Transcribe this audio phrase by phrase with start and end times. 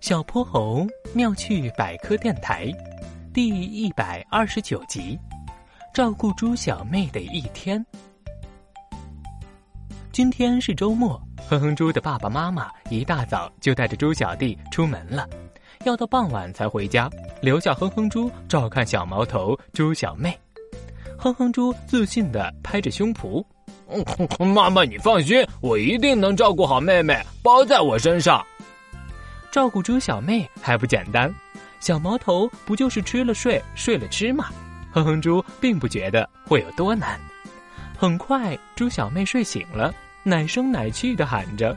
[0.00, 2.72] 小泼猴妙趣百科电台，
[3.34, 5.18] 第一百二十九集：
[5.92, 7.84] 照顾猪小妹的一天。
[10.10, 15.28] 今天是周末，哼哼猪的爸爸妈妈一大早就带着猪小弟出门了，
[15.84, 17.10] 要到傍晚才回家，
[17.42, 20.36] 留下哼哼猪照看小毛头猪小妹。
[21.18, 23.44] 哼哼猪自信的拍着胸脯
[24.54, 28.42] ：“妈妈，你放心，我一定能照顾好妹妹，包在我身上。”
[29.50, 31.32] 照顾猪小妹还不简单，
[31.80, 34.46] 小毛头不就是吃了睡，睡了吃吗？
[34.92, 37.20] 哼哼猪并不觉得会有多难。
[37.98, 39.92] 很快，猪小妹睡醒了，
[40.22, 41.76] 奶声奶气的喊着：“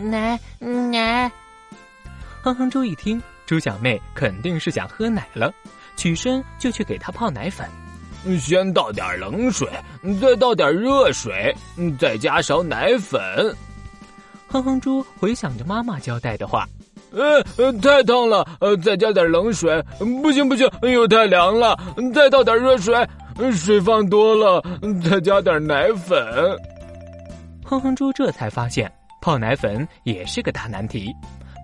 [0.00, 1.30] 奶奶。”
[2.42, 5.52] 哼哼猪一听，猪小妹肯定是想喝奶了，
[5.94, 7.68] 起身就去给她泡奶粉。
[8.40, 9.68] 先倒点冷水，
[10.20, 11.54] 再倒点热水，
[11.98, 13.20] 再加勺奶粉。
[14.48, 16.66] 哼哼猪回想着妈妈交代的话。
[17.12, 19.82] 呃呃，太烫了，呃，再加点冷水，
[20.22, 21.78] 不行不行，又太凉了，
[22.14, 22.94] 再倒点热水，
[23.52, 24.62] 水放多了，
[25.08, 26.18] 再加点奶粉。
[27.64, 31.10] 哼哼猪这才发现，泡奶粉也是个大难题，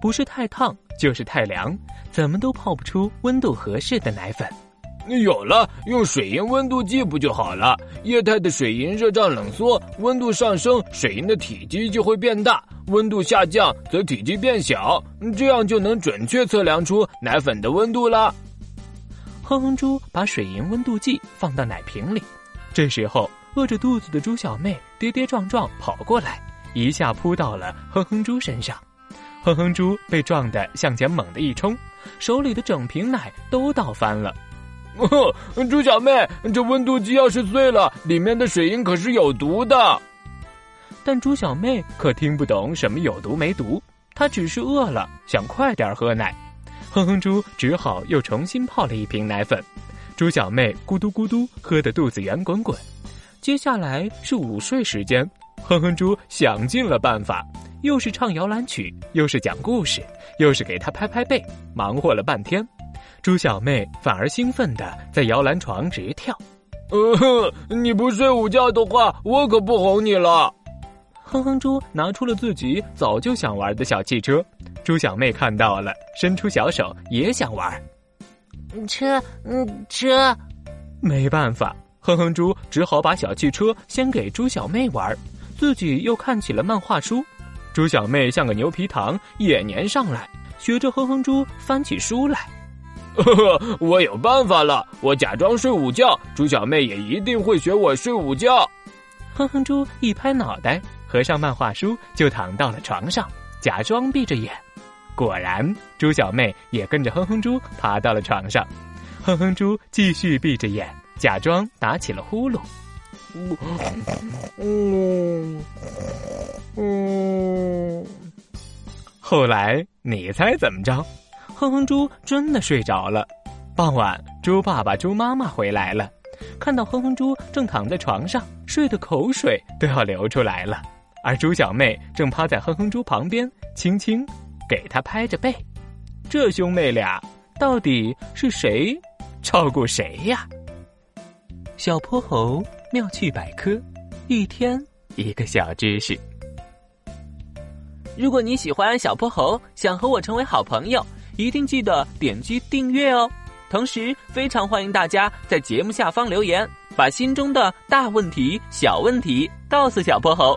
[0.00, 1.76] 不是太烫就是太凉，
[2.10, 4.48] 怎么都泡不出温度合适的奶粉。
[5.22, 7.76] 有了，用水银温度计不就好了？
[8.04, 12.54] 液态的水银热胀冷缩，温度上升，水银的体积就会变大；
[12.88, 15.02] 温度下降，则体积变小，
[15.36, 18.34] 这样就能准确测量出奶粉的温度了。
[19.42, 22.22] 哼哼猪把水银温度计放到奶瓶里，
[22.72, 26.40] 这时候饿着肚子的猪小妹跌跌撞撞跑过来，
[26.74, 28.76] 一下扑到了哼哼猪身上。
[29.42, 31.76] 哼哼猪被撞得向前猛地一冲，
[32.18, 34.34] 手里的整瓶奶都倒翻了。
[35.54, 40.00] 哼猪小妹，这温度计要是碎了，里面的水银可是有毒的。
[41.04, 43.82] 但猪小妹可听不懂什么有毒没毒，
[44.14, 46.34] 她只是饿了，想快点喝奶。
[46.90, 49.62] 哼哼猪只好又重新泡了一瓶奶粉。
[50.16, 52.76] 猪小妹咕嘟咕嘟喝得肚子圆滚滚。
[53.40, 55.28] 接下来是午睡时间，
[55.62, 57.44] 哼哼猪想尽了办法，
[57.82, 60.02] 又是唱摇篮曲，又是讲故事，
[60.38, 62.66] 又是给他拍拍背，忙活了半天。
[63.20, 66.36] 猪小妹反而兴奋地在摇篮床直跳，
[66.90, 70.54] 呃，你不睡午觉的话，我可不哄你了。
[71.34, 74.40] 哼哼猪拿出了自己早就想玩的小汽车，
[74.84, 77.82] 猪小妹看到了，伸出小手也想玩。
[78.86, 80.32] 车，嗯，车，
[81.02, 85.12] 没办法，哼哼猪只好把小汽车先给猪小妹玩，
[85.58, 87.24] 自己又看起了漫画书。
[87.72, 90.30] 猪小妹像个牛皮糖，也粘上来，
[90.60, 92.38] 学着哼哼猪翻起书来。
[93.18, 94.86] 呵呵，我有办法了！
[95.00, 98.70] 我假装睡午觉，猪小妹也一定会学我睡午觉。
[99.36, 100.80] 哼哼猪一拍脑袋，
[101.14, 103.30] 合上漫画书，就躺到了床上，
[103.60, 104.52] 假装闭着眼。
[105.14, 105.64] 果然，
[105.96, 108.66] 猪小妹也跟着哼哼猪爬到了床上。
[109.22, 112.58] 哼哼猪继续闭着眼，假装打起了呼噜。
[114.58, 115.64] 嗯
[116.76, 118.04] 嗯。
[119.20, 120.96] 后来，你猜怎么着？
[121.54, 123.24] 哼哼猪真的睡着了。
[123.76, 126.10] 傍晚，猪爸爸、猪妈妈回来了，
[126.58, 130.82] 看到哼哼猪正躺在床上，睡得口水都要流出来了。
[131.24, 134.24] 而猪小妹正趴在哼哼猪旁边，轻轻
[134.68, 135.52] 给他拍着背。
[136.28, 137.20] 这兄妹俩
[137.58, 138.94] 到底是谁
[139.42, 140.46] 照顾谁呀？
[141.78, 142.62] 小泼猴
[142.92, 143.80] 妙趣百科，
[144.28, 144.78] 一天
[145.16, 146.16] 一个小知识。
[148.16, 151.04] 如果你喜欢小泼猴，想和我成为好朋友。
[151.36, 153.28] 一定记得点击订阅哦！
[153.68, 156.64] 同时，非常欢迎大家在节目下方留言，
[156.94, 160.56] 把心中的大问题、小问题告诉小泼猴，